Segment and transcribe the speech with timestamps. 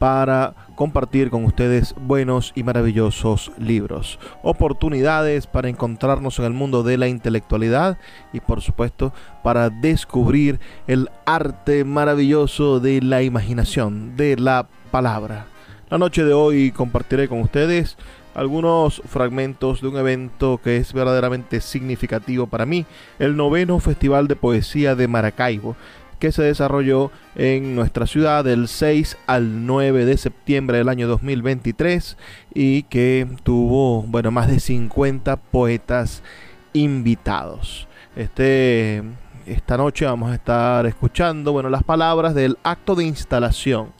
[0.00, 6.96] para compartir con ustedes buenos y maravillosos libros, oportunidades para encontrarnos en el mundo de
[6.96, 7.98] la intelectualidad
[8.32, 9.12] y por supuesto
[9.42, 15.44] para descubrir el arte maravilloso de la imaginación, de la palabra.
[15.90, 17.98] La noche de hoy compartiré con ustedes
[18.34, 22.86] algunos fragmentos de un evento que es verdaderamente significativo para mí,
[23.18, 25.76] el noveno Festival de Poesía de Maracaibo,
[26.20, 32.16] que se desarrolló en nuestra ciudad del 6 al 9 de septiembre del año 2023
[32.54, 36.22] y que tuvo, bueno, más de 50 poetas
[36.74, 37.88] invitados.
[38.14, 39.02] Este,
[39.46, 43.92] esta noche vamos a estar escuchando, bueno, las palabras del acto de instalación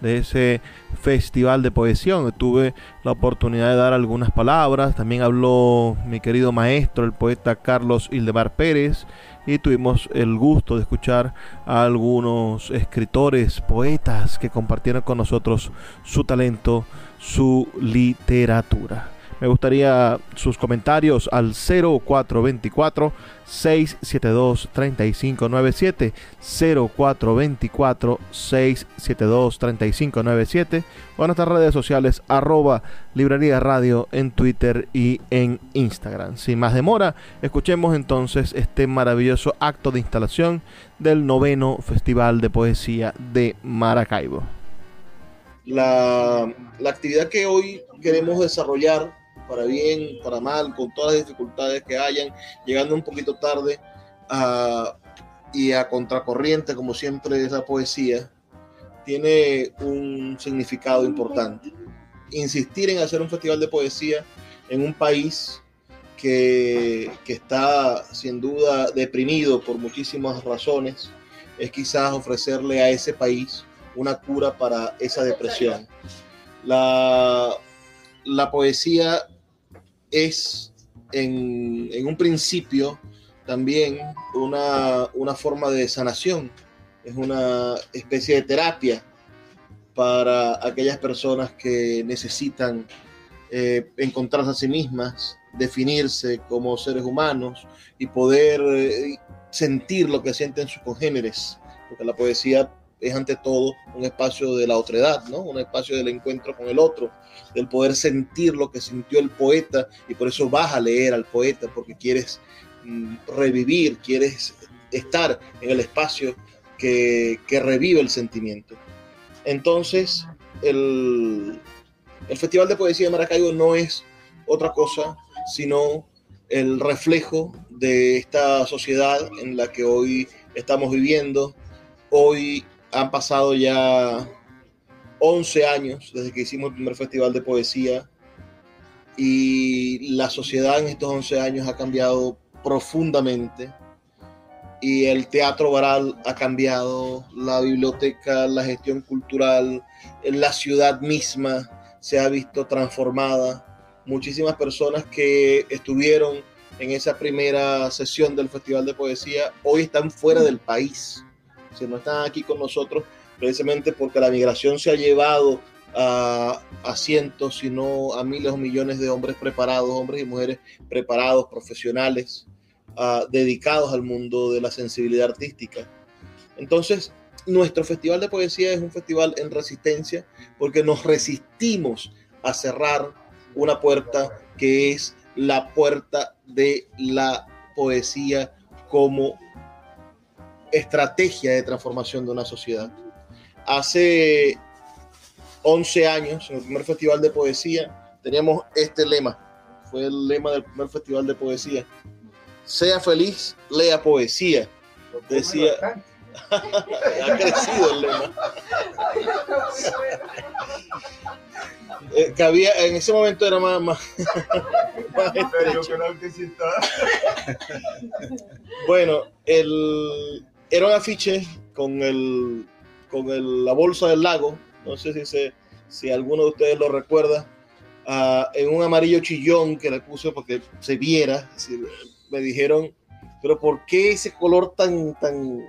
[0.00, 0.60] de ese
[1.00, 2.74] festival de poesía, donde tuve
[3.04, 4.94] la oportunidad de dar algunas palabras.
[4.94, 9.06] También habló mi querido maestro, el poeta Carlos Ildemar Pérez,
[9.46, 11.34] y tuvimos el gusto de escuchar
[11.66, 15.72] a algunos escritores, poetas que compartieron con nosotros
[16.04, 16.84] su talento,
[17.18, 19.19] su literatura.
[19.40, 23.12] Me gustaría sus comentarios al 0424
[23.46, 30.84] 672 3597 0424 672 3597
[31.16, 32.82] o en nuestras redes sociales arroba
[33.14, 36.36] librería radio en Twitter y en Instagram.
[36.36, 40.60] Sin más demora, escuchemos entonces este maravilloso acto de instalación
[40.98, 44.42] del noveno Festival de Poesía de Maracaibo.
[45.64, 49.19] La, la actividad que hoy queremos desarrollar
[49.50, 52.32] para bien, para mal, con todas las dificultades que hayan,
[52.64, 53.80] llegando un poquito tarde
[55.52, 58.30] y a contracorriente, como siempre esa poesía,
[59.04, 61.74] tiene un significado importante.
[62.30, 64.24] Insistir en hacer un festival de poesía
[64.68, 65.60] en un país
[66.16, 71.10] que, que está sin duda deprimido por muchísimas razones,
[71.58, 73.64] es quizás ofrecerle a ese país
[73.96, 75.88] una cura para esa depresión.
[76.62, 77.50] La,
[78.24, 79.26] la poesía
[80.10, 80.72] es
[81.12, 82.98] en, un principio
[83.46, 83.98] también
[84.34, 86.50] una, una, forma de sanación,
[87.04, 89.02] es una especie de terapia
[89.94, 92.86] para aquellas personas que necesitan
[93.50, 97.66] eh, encontrarse a sí mismas, definirse como seres humanos
[97.98, 99.18] y poder eh,
[99.50, 102.70] sentir lo que sienten sus congéneres, porque la poesía
[103.00, 105.38] es ante todo un espacio de la otredad, ¿no?
[105.38, 107.10] Un espacio del encuentro con el otro,
[107.54, 111.24] del poder sentir lo que sintió el poeta y por eso vas a leer al
[111.24, 112.40] poeta porque quieres
[112.84, 114.54] mm, revivir, quieres
[114.92, 116.34] estar en el espacio
[116.76, 118.74] que, revive el sentimiento.
[119.44, 120.26] Entonces,
[120.62, 121.58] el,
[122.28, 124.04] el Festival de Poesía de Maracaibo no es
[124.46, 126.06] otra cosa sino
[126.48, 131.54] el reflejo de esta sociedad en la que hoy estamos viviendo.
[132.10, 134.28] Hoy han pasado ya
[135.18, 138.08] 11 años desde que hicimos el primer festival de poesía
[139.16, 143.72] y la sociedad en estos 11 años ha cambiado profundamente
[144.80, 149.84] y el teatro varal ha cambiado, la biblioteca, la gestión cultural,
[150.24, 151.68] la ciudad misma
[152.00, 153.66] se ha visto transformada.
[154.06, 156.38] Muchísimas personas que estuvieron
[156.78, 161.22] en esa primera sesión del Festival de Poesía hoy están fuera del país
[161.74, 163.04] si no están aquí con nosotros,
[163.38, 165.60] precisamente porque la migración se ha llevado
[165.94, 170.58] a, a cientos, sino a miles o millones de hombres preparados, hombres y mujeres
[170.88, 172.46] preparados, profesionales,
[172.96, 175.88] ah, dedicados al mundo de la sensibilidad artística.
[176.56, 177.12] Entonces,
[177.46, 180.26] nuestro festival de poesía es un festival en resistencia
[180.58, 182.12] porque nos resistimos
[182.42, 183.12] a cerrar
[183.54, 188.54] una puerta que es la puerta de la poesía
[188.88, 189.38] como
[190.72, 192.90] estrategia de transformación de una sociedad.
[193.66, 194.58] Hace
[195.62, 199.38] 11 años, en el primer festival de poesía, teníamos este lema.
[199.90, 201.84] Fue el lema del primer festival de poesía.
[202.64, 204.68] Sea feliz, lea poesía.
[205.28, 205.72] Decía,
[206.50, 208.32] ha crecido el lema.
[212.16, 214.00] Eh, que había, en ese momento era más, más,
[215.16, 215.32] más
[218.86, 222.66] bueno, el, era un afiche con, el,
[223.10, 225.52] con el, la bolsa del lago, no sé si, se,
[225.88, 227.46] si alguno de ustedes lo recuerda,
[228.06, 231.50] uh, en un amarillo chillón que le puse porque se viera,
[232.30, 232.92] me dijeron,
[233.42, 235.60] pero ¿por qué ese color tan, tan,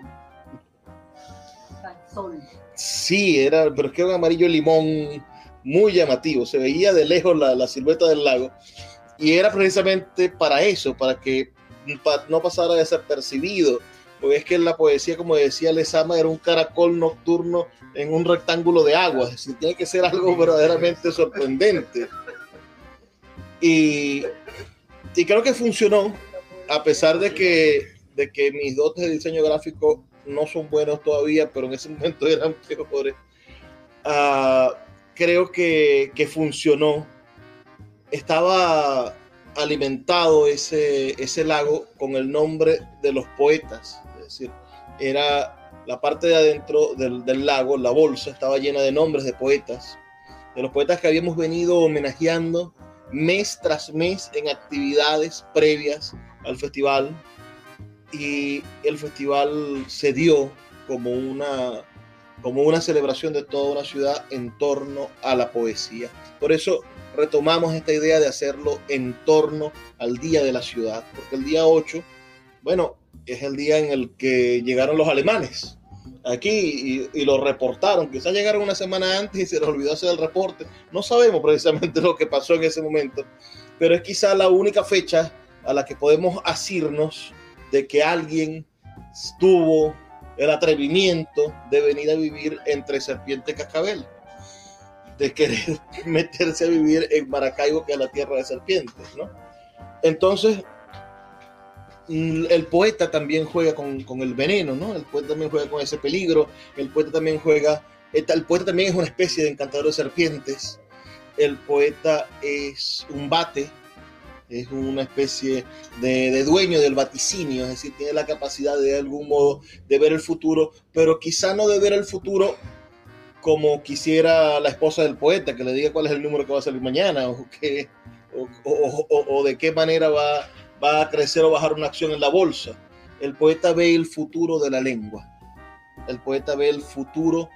[2.14, 2.40] sol.
[2.76, 5.24] Sí, era, pero es que era un amarillo limón
[5.64, 6.46] muy llamativo.
[6.46, 8.52] Se veía de lejos la, la silueta del lago.
[9.18, 11.52] Y era precisamente para eso, para que
[12.28, 13.80] no pasara desapercibido.
[14.22, 18.84] Porque es que la poesía, como decía Lezama, era un caracol nocturno en un rectángulo
[18.84, 19.26] de agua.
[19.26, 22.08] Es decir, tiene que ser algo verdaderamente sorprendente.
[23.60, 24.24] Y,
[25.16, 26.14] y creo que funcionó,
[26.70, 31.52] a pesar de que, de que mis dotes de diseño gráfico no son buenos todavía,
[31.52, 33.16] pero en ese momento eran peores.
[34.06, 34.74] Uh,
[35.16, 37.06] creo que, que, funcionó.
[38.10, 39.16] Estaba
[39.56, 44.02] alimentado ese, ese lago con el nombre de los poetas,
[44.40, 44.52] decir,
[45.00, 49.98] era la parte de adentro del, lago, la bolsa, estaba llena de nombres de poetas,
[50.56, 52.74] de los poetas que habíamos venido homenajeando
[53.12, 56.14] mes tras mes en actividades previas
[56.46, 57.16] al festival,
[58.12, 60.52] y el festival se dio
[60.88, 61.84] como una,
[62.42, 66.10] como una celebración de toda una ciudad en torno a la poesía.
[66.40, 66.82] Por eso
[67.16, 71.66] retomamos esta idea de hacerlo en torno al Día de la Ciudad, porque el día
[71.66, 72.04] 8,
[72.62, 75.78] bueno, es el día en el que llegaron los alemanes
[76.26, 78.10] aquí y, y, lo reportaron.
[78.12, 80.66] Quizás llegaron una semana antes y se les olvidó hacer el reporte.
[80.92, 83.26] No sabemos precisamente lo que pasó en ese momento,
[83.80, 85.32] pero es quizá la única fecha
[85.64, 87.34] a la que podemos asirnos
[87.72, 88.66] de que alguien
[89.40, 89.96] tuvo
[90.38, 94.06] el atrevimiento de venir a vivir entre serpiente y cascabel,
[95.18, 99.30] de querer meterse a vivir en Maracaibo, que es la tierra de serpientes, ¿no?
[100.04, 100.64] Entonces,
[102.08, 104.96] el poeta también juega con, el veneno, ¿no?
[104.96, 108.96] El poeta también juega con ese peligro, el poeta también juega, el poeta también es
[108.96, 110.80] una especie de encantador de serpientes,
[111.38, 113.70] el poeta es un bate,
[114.50, 115.64] es una especie
[116.02, 120.12] de, dueño del vaticinio, es decir, tiene la capacidad de, de algún modo de ver
[120.12, 122.58] el futuro, pero quizá no de ver el futuro
[123.40, 126.60] como quisiera la esposa del poeta, que le diga cuál es el número que va
[126.60, 127.90] a salir mañana, o, qué,
[128.64, 130.48] o de qué manera va,
[130.84, 132.72] va a crecer o bajar una acción en la bolsa.
[133.20, 135.28] El poeta ve el futuro de la lengua,
[136.08, 137.50] el poeta ve el futuro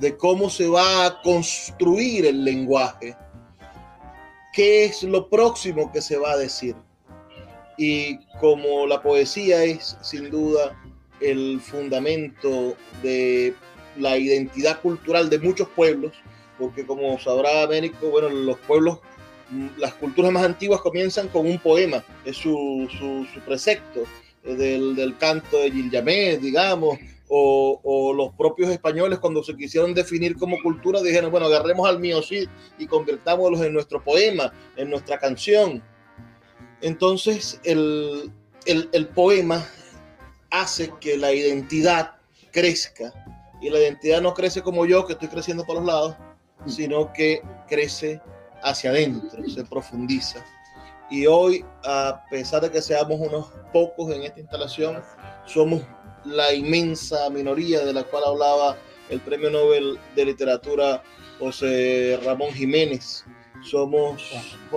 [0.00, 3.16] de cómo se va a construir el lenguaje,
[4.52, 6.76] qué es lo próximo que se va a decir.
[7.78, 10.78] Y como la poesía es sin duda
[11.20, 13.54] el fundamento de
[13.98, 16.12] la identidad cultural de muchos pueblos,
[16.58, 18.98] porque como sabrá Américo, bueno, los pueblos,
[19.76, 24.02] las culturas más antiguas comienzan con un poema, es su, su, su precepto
[24.42, 26.98] del, del, canto de Gilgamesh, digamos,
[27.28, 31.98] o, o, los propios españoles cuando se quisieron definir como cultura dijeron, bueno, agarremos al
[31.98, 32.48] mío sí
[32.78, 35.82] y convirtámoslos en nuestro poema, en nuestra canción.
[36.80, 38.30] Entonces el,
[38.66, 39.66] el, el poema
[40.50, 42.12] hace que la identidad
[42.52, 43.12] crezca
[43.60, 46.16] y la identidad no crece como yo que estoy creciendo por los lados,
[46.66, 48.20] sino que crece
[48.66, 50.44] hacia adentro, se profundiza.
[51.08, 55.00] Y hoy, a pesar de que seamos unos pocos en esta instalación,
[55.46, 55.82] somos
[56.24, 58.76] la inmensa minoría de la cual hablaba
[59.08, 61.02] el premio Nobel de Literatura
[61.38, 63.24] José Ramón Jiménez.
[63.62, 64.20] Somos,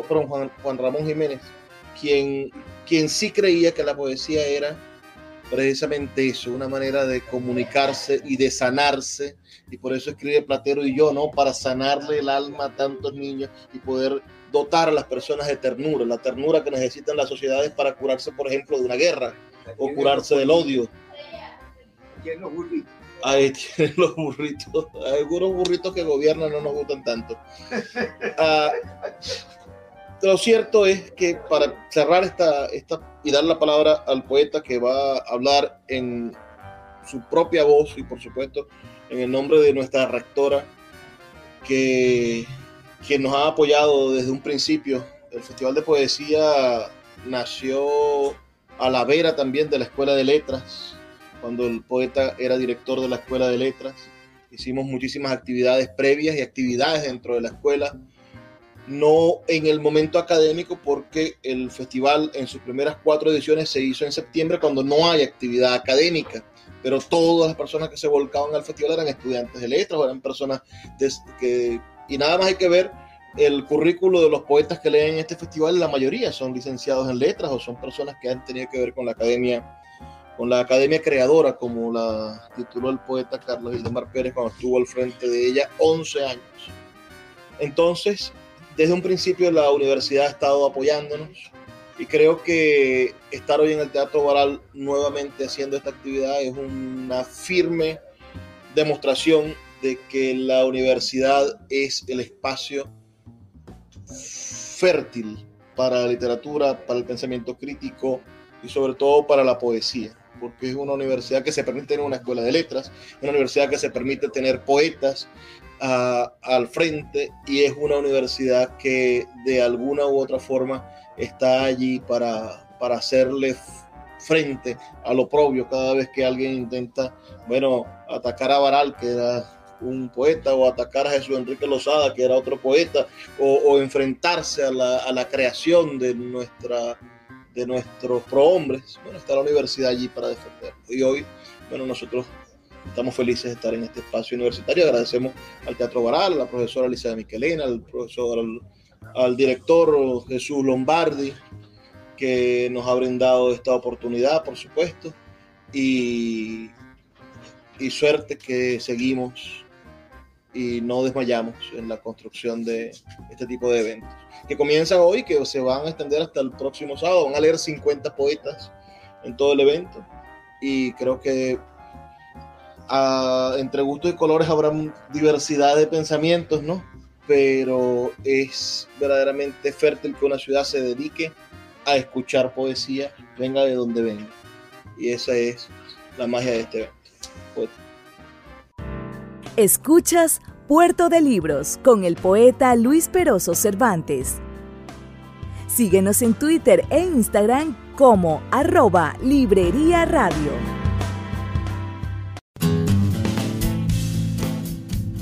[0.07, 1.41] perdón, Juan, Juan Ramón Jiménez,
[1.99, 2.51] quien,
[2.87, 4.77] quien sí creía que la poesía era
[5.49, 9.35] precisamente eso, una manera de comunicarse y de sanarse,
[9.71, 11.31] y por eso escribe Platero y yo, ¿no?
[11.31, 16.05] Para sanarle el alma a tantos niños y poder dotar a las personas de ternura,
[16.05, 19.33] la ternura que necesitan las sociedades para curarse, por ejemplo, de una guerra
[19.77, 20.89] o curarse del odio.
[22.39, 22.91] Los burritos.
[23.23, 24.87] Ahí tienen los burritos.
[25.17, 27.37] Algunos burritos que gobiernan no nos gustan tanto.
[27.71, 28.69] Uh,
[30.21, 34.79] lo cierto es que para cerrar esta, esta y dar la palabra al poeta que
[34.79, 36.35] va a hablar en
[37.05, 38.67] su propia voz y por supuesto
[39.09, 40.63] en el nombre de nuestra rectora
[41.65, 42.45] que,
[43.07, 45.03] que nos ha apoyado desde un principio.
[45.31, 46.89] El Festival de Poesía
[47.25, 47.87] nació
[48.77, 50.95] a la vera también de la Escuela de Letras,
[51.41, 53.95] cuando el poeta era director de la Escuela de Letras.
[54.51, 57.95] Hicimos muchísimas actividades previas y actividades dentro de la escuela
[58.89, 64.03] no en el momento académico porque el festival en sus primeras cuatro ediciones se hizo
[64.03, 66.43] en septiembre cuando no hay actividad académica,
[66.81, 70.61] pero todas las personas que se volcaban al festival eran estudiantes de letras eran personas
[71.39, 71.79] que...
[72.07, 72.91] Y nada más hay que ver
[73.37, 77.51] el currículo de los poetas que leen este festival, la mayoría son licenciados en letras
[77.51, 79.75] o son personas que han tenido que ver con la academia
[80.35, 84.87] con la academia creadora, como la tituló el poeta Carlos Hildemar Pérez cuando estuvo al
[84.87, 86.71] frente de ella 11 años.
[87.59, 88.31] Entonces,
[88.79, 91.51] desde un principio la universidad ha estado apoyándonos
[91.97, 97.25] y creo que estar hoy en el Teatro Baral nuevamente haciendo esta actividad es una
[97.25, 97.99] firme
[98.75, 102.89] demostración de que la universidad es el espacio
[104.77, 105.45] fértil
[105.75, 108.21] para la literatura, para el pensamiento crítico
[108.63, 112.15] y sobre todo para la poesía, porque es una universidad que se permite tener una
[112.15, 115.27] escuela de letras, una universidad que se permite tener poetas,
[115.81, 122.67] al frente y es una universidad que de alguna u otra forma está allí para,
[122.79, 123.55] para hacerle
[124.19, 127.15] frente a lo propio cada vez que alguien intenta,
[127.47, 132.23] bueno, atacar a Baral, que era un poeta, o atacar a Jesús Enrique Lozada, que
[132.23, 133.07] era otro poeta,
[133.39, 136.97] o, enfrentarse a la, a la, creación de, nuestra,
[137.55, 138.99] de nuestros prohombres.
[139.03, 140.79] Bueno, está la universidad allí para defenderlo.
[140.89, 141.25] Y hoy,
[141.69, 142.25] bueno, nosotros
[142.87, 144.85] Estamos felices de estar en este espacio universitario.
[144.85, 145.33] Agradecemos
[145.67, 148.39] al Teatro Baral, a la profesora Alicia Miquelena, al profesor,
[149.15, 149.95] al, director
[150.27, 151.33] Jesús Lombardi,
[152.17, 155.13] que nos ha brindado esta oportunidad, por supuesto.
[155.71, 156.71] Y,
[157.79, 159.63] y suerte que seguimos
[160.53, 162.91] y no desmayamos en la construcción de
[163.29, 164.09] este tipo de eventos.
[164.47, 167.25] Que comienzan hoy, que se van a extender hasta el próximo sábado.
[167.25, 168.71] Van a leer 50 poetas
[169.23, 170.05] en todo el evento.
[170.61, 171.59] Y creo que
[173.57, 174.71] entre gustos y colores habrá
[175.13, 176.83] diversidad de pensamientos, ¿no?
[177.27, 181.31] Pero es verdaderamente fértil que una ciudad se dedique
[181.85, 184.27] a escuchar poesía, venga de donde venga.
[184.97, 185.67] Y esa es
[186.17, 187.71] la magia de este evento.
[189.55, 194.37] Escuchas Puerto de Libros con el poeta Luis Peroso Cervantes.
[195.67, 200.78] Síguenos en Twitter e Instagram como arroba Librería Radio.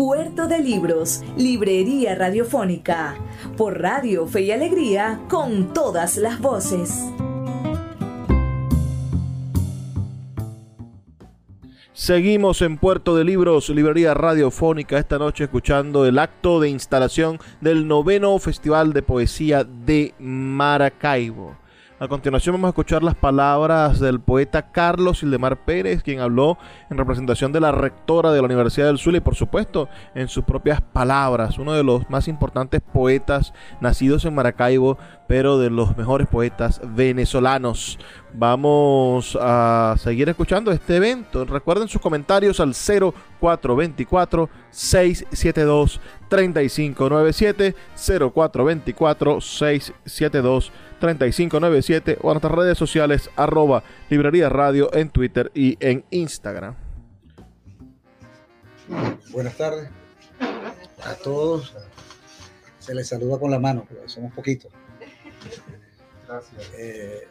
[0.00, 3.16] Puerto de Libros, Librería Radiofónica,
[3.58, 7.04] por Radio Fe y Alegría, con todas las voces.
[11.92, 17.86] Seguimos en Puerto de Libros, Librería Radiofónica, esta noche escuchando el acto de instalación del
[17.86, 21.58] noveno Festival de Poesía de Maracaibo.
[22.02, 26.56] A continuación vamos a escuchar las palabras del poeta Carlos Ildemar Pérez, quien habló
[26.88, 30.44] en representación de la rectora de la Universidad del Zulia y por supuesto en sus
[30.44, 33.52] propias palabras, uno de los más importantes poetas
[33.82, 34.96] nacidos en Maracaibo,
[35.28, 37.98] pero de los mejores poetas venezolanos.
[38.32, 41.44] Vamos a seguir escuchando este evento.
[41.44, 53.30] Recuerden sus comentarios al 0424 672 3597 0424 672 3597 o a nuestras redes sociales
[53.36, 56.74] arroba librería radio en Twitter y en Instagram.
[59.32, 59.88] Buenas tardes
[61.04, 61.74] a todos.
[62.78, 64.72] Se les saluda con la mano, porque somos poquitos.
[66.26, 66.70] Gracias.
[66.76, 67.28] Eh,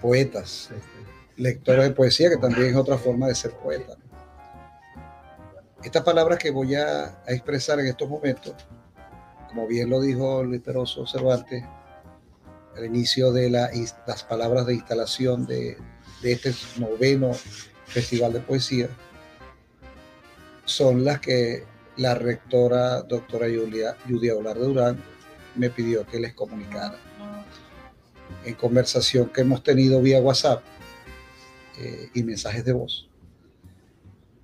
[0.00, 0.70] poetas,
[1.36, 3.96] lectores de poesía, que también es otra forma de ser poeta.
[5.82, 8.54] Estas palabras que voy a, a expresar en estos momentos,
[9.48, 11.62] como bien lo dijo Luis Peroso Cervantes,
[12.76, 13.70] al inicio de la,
[14.06, 15.76] las palabras de instalación de,
[16.22, 17.32] de este noveno
[17.86, 18.88] Festival de Poesía,
[20.64, 21.64] son las que
[21.96, 25.02] la rectora doctora Julia, Julia Olar de Durán
[25.54, 26.98] me pidió que les comunicara.
[28.44, 30.62] En conversación que hemos tenido vía WhatsApp
[31.78, 33.08] eh, y mensajes de voz,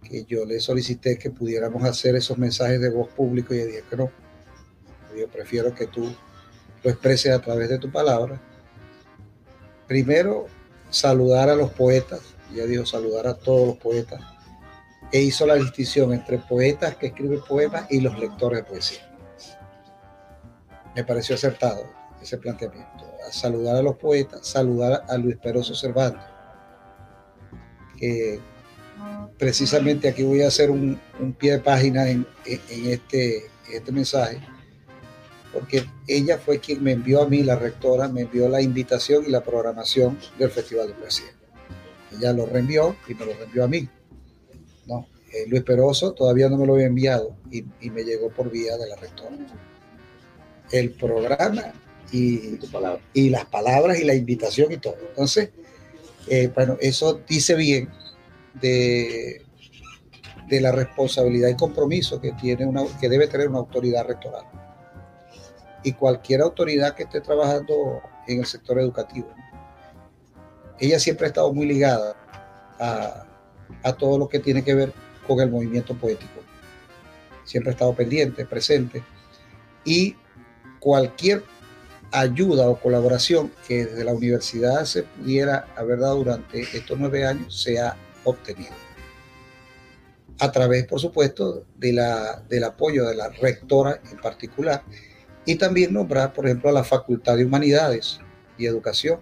[0.02, 3.84] que yo le solicité que pudiéramos hacer esos mensajes de voz públicos y ella dije
[3.90, 4.10] que no.
[5.18, 6.14] Yo prefiero que tú
[6.82, 8.40] lo expreses a través de tu palabra.
[9.86, 10.46] Primero,
[10.90, 12.20] saludar a los poetas,
[12.54, 14.20] ya dijo saludar a todos los poetas,
[15.12, 19.10] e hizo la distinción entre poetas que escriben poemas y los lectores de poesía.
[20.94, 21.84] Me pareció acertado
[22.22, 23.06] ese planteamiento.
[23.30, 26.22] saludar a los poetas, saludar a Luis Peroso Cervantes,
[27.96, 28.40] que
[29.38, 31.00] precisamente aquí voy a hacer un,
[31.38, 34.40] pie de página en, este, en este mensaje,
[35.52, 39.30] porque ella fue quien me envió a mí, la rectora, me envió la invitación y
[39.30, 41.32] la programación del Festival de Poesía.
[42.16, 43.88] Ella lo reenvió y me lo reenvió a mí.
[44.86, 45.06] ¿no?
[45.32, 48.88] Eh, Luis Peroso todavía no me lo había enviado y, me llegó por vía de
[48.88, 49.36] la rectora.
[50.70, 51.72] El programa
[52.12, 52.58] y,
[53.12, 54.96] y las palabras y la invitación y todo.
[55.08, 55.50] Entonces,
[56.28, 57.88] eh, bueno, eso dice bien
[58.60, 59.42] de,
[60.48, 64.44] de la responsabilidad y compromiso que, tiene una, que debe tener una autoridad rectoral.
[65.82, 69.28] Y cualquier autoridad que esté trabajando en el sector educativo.
[70.78, 72.16] Ella siempre ha estado muy ligada
[72.78, 73.26] a,
[73.82, 74.92] a todo lo que tiene que ver
[75.26, 76.40] con el movimiento poético.
[77.44, 79.02] Siempre ha estado pendiente, presente.
[79.84, 80.16] Y
[80.80, 81.42] cualquier
[82.12, 87.62] ayuda o colaboración que desde la universidad se pudiera haber dado durante estos nueve años
[87.62, 88.72] se ha obtenido.
[90.40, 94.82] A través, por supuesto, de la, del apoyo de la rectora en particular
[95.44, 98.20] y también nombrar, por ejemplo, a la Facultad de Humanidades
[98.58, 99.20] y Educación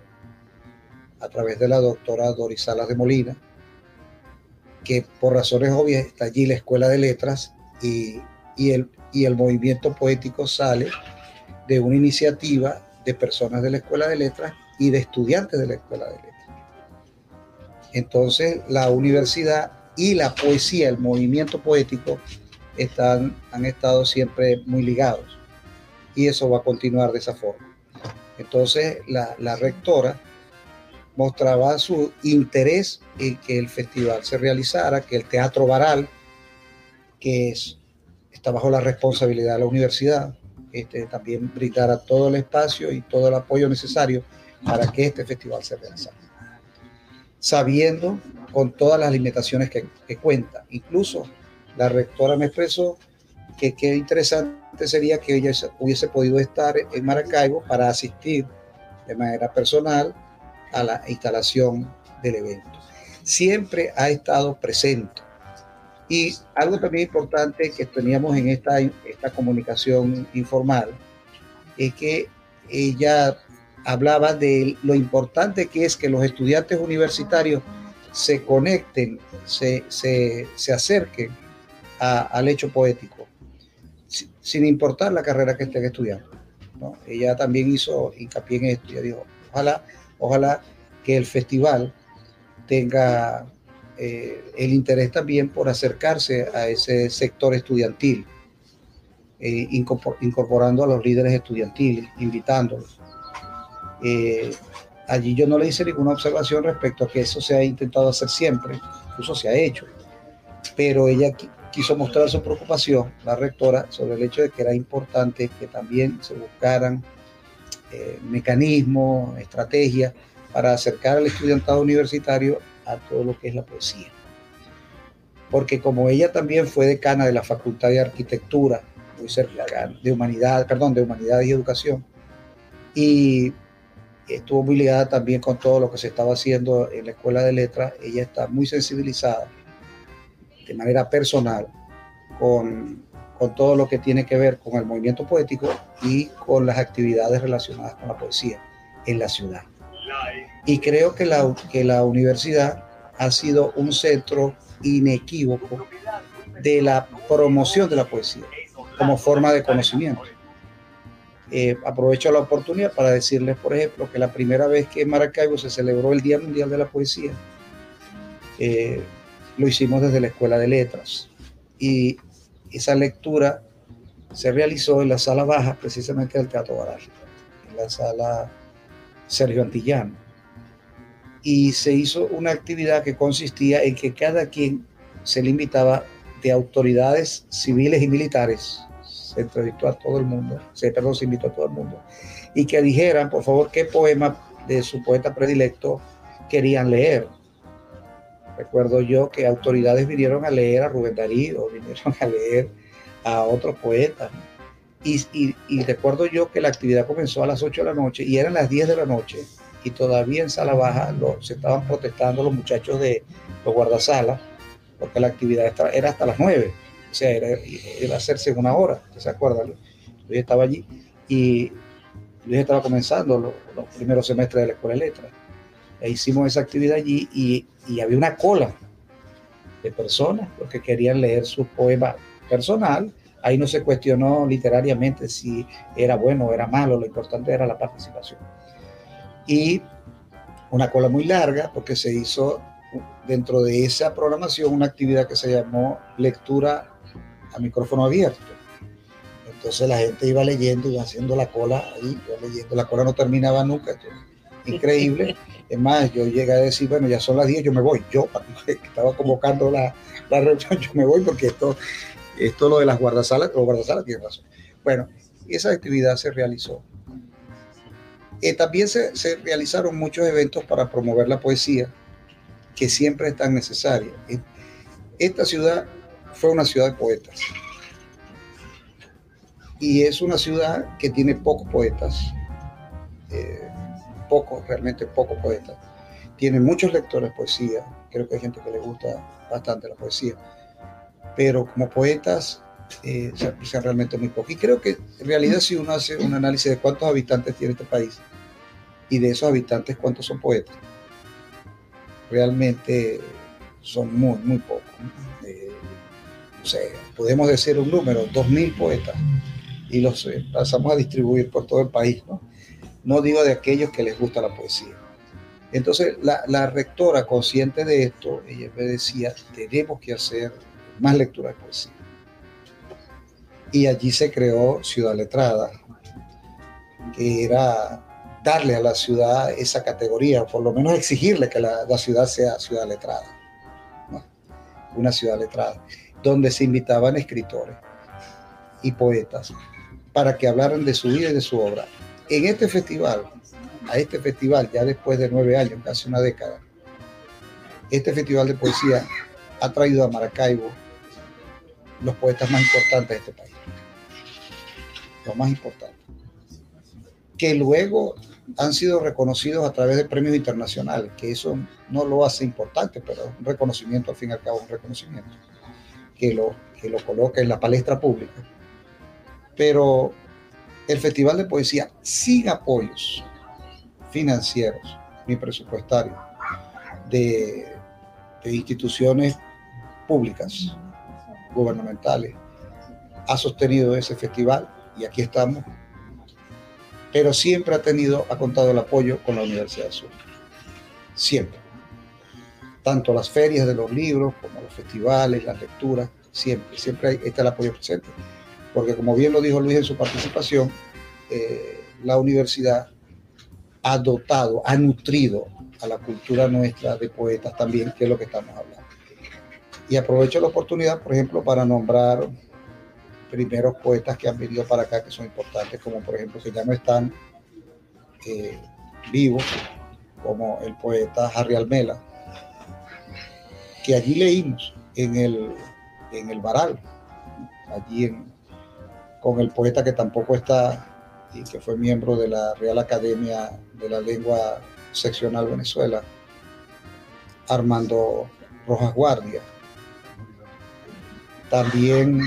[1.21, 3.37] a través de la doctora Doris Salas de Molina,
[4.85, 8.21] que por razones obvias está allí la Escuela de Letras y,
[8.71, 10.89] el, y el movimiento poético sale
[11.67, 15.75] de una iniciativa de personas de la Escuela de Letras y de estudiantes de la
[15.75, 16.29] Escuela de Letras.
[17.93, 22.19] Entonces, la universidad y la poesía, el movimiento poético,
[22.77, 25.38] están, han estado siempre muy ligados.
[26.19, 27.79] Y eso va a continuar de esa forma.
[28.39, 30.21] Entonces, la, la rectora
[31.15, 36.09] mostraba su interés en que el festival se realizara, que el Teatro Baral,
[37.21, 37.79] que es,
[38.33, 40.37] está bajo la responsabilidad de la universidad,
[40.73, 44.25] este, también brindara todo el espacio y todo el apoyo necesario
[44.65, 46.17] para que este festival se realizara.
[47.39, 48.19] Sabiendo
[48.53, 50.65] con todas las limitaciones que, que cuenta.
[50.71, 51.31] Incluso
[51.77, 52.99] la rectora me expresó
[53.59, 58.47] que qué interesante sería que ella hubiese podido estar en Maracaibo para asistir
[59.07, 60.15] de manera personal
[60.73, 61.93] a la instalación
[62.23, 62.71] del evento.
[63.23, 65.23] Siempre ha estado presente.
[66.09, 70.91] Y algo también importante que teníamos en esta, esta comunicación informal
[71.77, 72.29] es que
[72.71, 73.37] ella
[73.85, 77.63] hablaba de lo importante que es que los estudiantes universitarios
[78.13, 81.31] se conecten, se, se, se acerquen
[81.99, 83.18] al hecho poético,
[84.49, 86.27] sin importar la carrera que estén estudiando.
[87.07, 89.83] Ella también hizo hincapié en esto, ella dijo, ojalá
[90.19, 90.61] Ojalá
[91.05, 91.93] que el festival
[92.67, 93.47] tenga
[93.97, 98.27] eh, el interés también por acercarse a ese sector estudiantil,
[99.41, 103.01] eh, incorporando a los líderes estudiantiles, invitándolos.
[104.03, 104.51] Eh,
[105.09, 108.29] allí yo no le hice ninguna observación respecto a que eso se ha intentado hacer
[108.29, 108.79] siempre,
[109.11, 109.87] incluso se ha hecho,
[110.77, 111.33] pero ella
[111.79, 116.19] quiso mostrar su preocupación, la rectora, sobre el hecho de que era importante que también
[116.21, 117.05] se buscaran
[117.93, 120.13] eh, mecanismos, estrategias
[120.53, 124.09] para acercar al estudiantado universitario a todo lo que es la poesía.
[125.53, 128.83] Porque como ella también fue decana de la Facultad de Arquitectura,
[129.17, 129.29] muy
[130.03, 132.05] de humanidad, perdón, de humanidades y educación,
[132.93, 133.53] y
[134.27, 137.53] estuvo muy ligada también con todo lo que se estaba haciendo en la Escuela de
[137.53, 139.49] Letras, ella está muy sensibilizada
[140.69, 141.67] de manera personal
[142.39, 145.71] con con todo lo que tiene que ver con el movimiento poético
[146.03, 148.61] y con las actividades relacionadas con la poesía
[149.07, 149.63] en la ciudad.
[150.67, 152.85] Y creo que la, que la universidad
[153.17, 155.87] ha sido un centro inequívoco
[156.61, 158.45] de la promoción de la poesía
[158.99, 160.23] como forma de conocimiento.
[161.51, 165.57] Eh, aprovecho la oportunidad para decirles, por ejemplo, que la primera vez que en Maracaibo
[165.57, 167.31] se celebró el Día Mundial de la Poesía,
[168.59, 169.03] eh,
[169.59, 171.29] lo hicimos desde la Escuela de Letras
[171.79, 172.17] Y
[172.73, 173.63] esa lectura
[174.33, 177.01] se realizó en la sala baja, precisamente del Teatro Baral,
[177.71, 178.51] en la sala
[179.27, 180.15] Sergio Antillano.
[181.43, 184.87] Y se hizo una actividad que consistía en que cada quien
[185.23, 186.05] se le invitaba
[186.43, 191.49] de autoridades civiles y militares, se entrevistó a todo el mundo, se, perdón, se invitó
[191.49, 192.03] a todo el mundo,
[192.55, 196.01] y que dijeran, por favor, qué poema de su poeta predilecto
[196.49, 197.29] querían leer.
[198.59, 202.69] Recuerdo yo que autoridades vinieron a leer a Rubén Darío, vinieron a leer
[203.25, 204.31] a otros poetas.
[205.05, 208.55] Y, recuerdo yo que la actividad comenzó a las 8 de la noche y eran
[208.55, 209.39] las 10 de la noche
[209.85, 213.23] y todavía en sala baja se estaban protestando los muchachos de
[213.65, 214.41] los guardasalas
[214.99, 216.73] porque la actividad era hasta las 9.
[217.11, 219.75] O sea, era, iba a hacerse una hora, ¿se acuerdan?
[220.29, 220.85] Luis estaba allí
[221.29, 221.73] y
[222.45, 225.38] Luis estaba comenzando los primeros semestres de la Escuela de Letras.
[226.01, 227.67] E hicimos esa actividad allí y,
[228.01, 228.75] había una cola
[229.83, 232.17] de personas que querían leer su poema
[232.49, 233.13] personal.
[233.43, 237.79] Ahí no se cuestionó literariamente si era bueno o era malo, lo importante era la
[237.79, 238.39] participación.
[239.47, 239.81] Y
[240.71, 242.61] una cola muy larga porque se hizo
[243.27, 246.91] dentro de esa programación una actividad que se llamó lectura
[247.55, 248.39] a micrófono abierto.
[249.51, 253.13] Entonces la gente iba leyendo, y haciendo la cola ahí, iba leyendo, la cola no
[253.13, 253.99] terminaba nunca,
[254.69, 255.37] increíble.
[255.69, 258.03] Es más, yo llegué a decir, bueno, ya son las 10, yo me voy.
[258.11, 258.29] Yo,
[258.67, 259.95] estaba convocando la,
[260.31, 261.77] la reunión, yo me voy porque esto,
[262.39, 264.45] esto lo de las guardasalas, los guardasalas tienen razón.
[264.85, 265.09] Bueno,
[265.49, 266.83] esa actividad se realizó.
[268.41, 271.93] Eh, también se, se, realizaron muchos eventos para promover la poesía,
[272.77, 274.13] que siempre es tan necesaria.
[275.19, 275.87] Esta ciudad
[276.35, 277.41] fue una ciudad de poetas.
[279.81, 282.33] Y es una ciudad que tiene pocos poetas.
[283.31, 283.69] Eh,
[284.29, 285.79] poco, realmente poco poeta.
[286.37, 289.09] Tiene muchos lectores de poesía, creo que hay gente que le gusta
[289.51, 290.35] bastante la poesía,
[291.37, 292.63] pero como poetas
[293.03, 294.53] eh, se aprecian realmente muy poco.
[294.53, 297.85] Y creo que en realidad si uno hace un análisis de cuántos habitantes tiene este
[297.85, 298.19] país
[299.11, 300.77] y de esos habitantes cuántos son poetas,
[302.31, 303.21] realmente
[303.81, 304.83] son muy, muy pocos.
[305.45, 305.71] Eh,
[306.59, 309.15] no sé, podemos decir un número, 2.000 poetas,
[309.91, 312.23] y los eh, pasamos a distribuir por todo el país.
[313.09, 314.95] No digo de aquellos que les gusta la poesía.
[315.73, 320.53] Entonces, la, rectora, consciente de esto, ella me decía, tenemos que hacer
[321.01, 321.93] más lectura de poesía.
[323.73, 325.71] Y allí se creó Ciudad Letrada,
[327.17, 328.05] que era
[328.45, 332.87] darle a la ciudad esa categoría, por lo menos exigirle que la, ciudad sea ciudad
[332.87, 333.25] letrada,
[334.95, 335.83] una ciudad letrada,
[336.23, 337.77] donde se invitaban escritores
[338.83, 339.51] y poetas
[340.13, 341.87] para que hablaran de su vida y de su obra
[342.31, 343.25] en este festival,
[343.89, 346.61] a este festival, ya después de nueve años, casi una década,
[347.91, 349.07] este festival de poesía
[349.61, 350.71] ha traído a Maracaibo
[352.03, 353.55] los poetas más importantes de este país.
[355.25, 355.99] Los más importantes.
[357.37, 358.15] Que luego
[358.57, 361.59] han sido reconocidos a través de premios internacionales, que eso
[361.91, 365.31] no lo hace importante, pero un reconocimiento, al fin y al cabo, un reconocimiento,
[366.15, 368.43] que lo, que lo coloca en la palestra pública.
[369.57, 370.13] Pero
[370.89, 373.23] el Festival de Poesía sin apoyos
[374.11, 376.17] financieros ni presupuestarios
[377.11, 377.77] de,
[378.45, 379.37] instituciones
[380.07, 380.75] públicas,
[381.55, 382.35] gubernamentales,
[383.27, 385.63] ha sostenido ese festival y aquí estamos,
[387.13, 390.09] pero siempre ha tenido, ha contado el apoyo con la Universidad Sur.
[391.15, 391.59] Siempre.
[392.83, 397.49] Tanto las ferias de los libros como los festivales, las lecturas, siempre, siempre está el
[397.49, 398.09] apoyo presente
[398.79, 400.71] porque como bien lo dijo Luis en su participación,
[401.31, 402.87] eh, la universidad
[403.83, 405.49] ha dotado, ha nutrido
[405.83, 408.87] a la cultura nuestra de poetas también, que es lo que estamos hablando.
[409.89, 412.29] Y aprovecho la oportunidad, por ejemplo, para nombrar
[413.33, 416.65] primeros poetas que han venido para acá, que son importantes, como por ejemplo, que ya
[416.65, 417.13] no están
[418.29, 418.57] eh,
[419.11, 419.43] vivos,
[420.23, 422.01] como el poeta Harry Almela,
[423.85, 425.55] que allí leímos en el,
[426.13, 426.79] en el Baral,
[427.75, 428.38] allí en,
[429.21, 433.89] con el poeta que tampoco está y que fue miembro de la Real Academia de
[433.89, 434.61] la Lengua
[434.93, 436.03] Seccional Venezuela,
[437.49, 438.29] Armando
[438.67, 439.41] Rojas Guardia.
[441.51, 442.23] También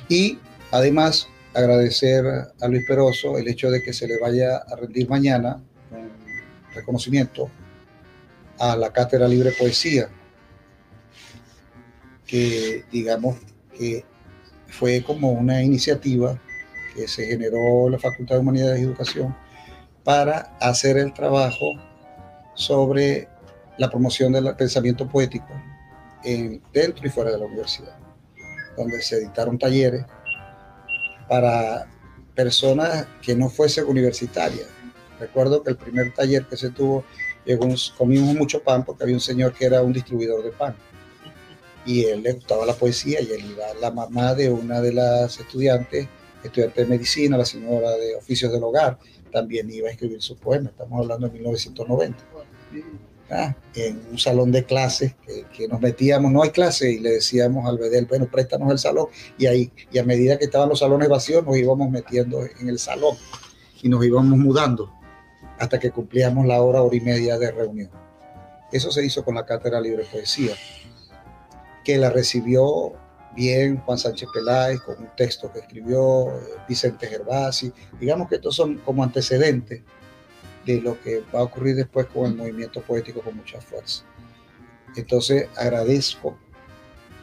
[0.07, 0.39] Y
[0.71, 5.61] además, agradecer a Luis Peroso el hecho de que se le vaya a rendir mañana
[5.91, 6.09] un
[6.73, 7.49] reconocimiento
[8.59, 10.09] a la Cátedra Libre Poesía,
[12.25, 13.37] que digamos
[13.77, 14.05] que
[14.73, 16.39] fue como una iniciativa
[16.95, 19.35] que se generó la Facultad de Humanidades y Educación
[20.03, 21.65] para hacer el trabajo
[22.55, 23.27] sobre
[23.77, 25.47] la promoción del pensamiento poético
[26.23, 27.95] en, dentro y fuera de la universidad,
[28.75, 30.05] donde se editaron talleres
[31.29, 31.87] para
[32.35, 34.67] personas que no fuesen universitarias.
[35.19, 37.05] Recuerdo que el primer taller que se tuvo,
[37.97, 40.75] comimos mucho pan porque había un señor que era un distribuidor de pan
[41.85, 45.39] y él le gustaba la poesía y él iba, la mamá de una de las
[45.39, 46.07] estudiantes,
[46.43, 48.97] estudiante de medicina, la señora de oficios del hogar,
[49.31, 52.17] también iba a escribir su poema, estamos hablando de 1990.
[53.31, 53.55] ¿ah?
[53.75, 55.15] En un salón de clases
[55.51, 59.07] que, nos metíamos, no hay clase, y le decíamos al Bedel, bueno, préstanos el salón,
[59.37, 62.79] y ahí, y a medida que estaban los salones vacíos, nos íbamos metiendo en el
[62.79, 63.17] salón
[63.81, 64.93] y nos íbamos mudando
[65.59, 67.89] hasta que cumplíamos la hora, hora y media de reunión.
[68.71, 70.55] Eso se hizo con la Cátedra Libre Poesía
[71.83, 72.93] que la recibió
[73.35, 76.27] bien Juan Sánchez Peláez con un texto que escribió
[76.67, 77.71] Vicente Gervasi.
[77.99, 79.81] Digamos que estos son como antecedentes
[80.65, 84.03] de lo que va a ocurrir después con el movimiento poético con mucha fuerza.
[84.95, 86.37] Entonces agradezco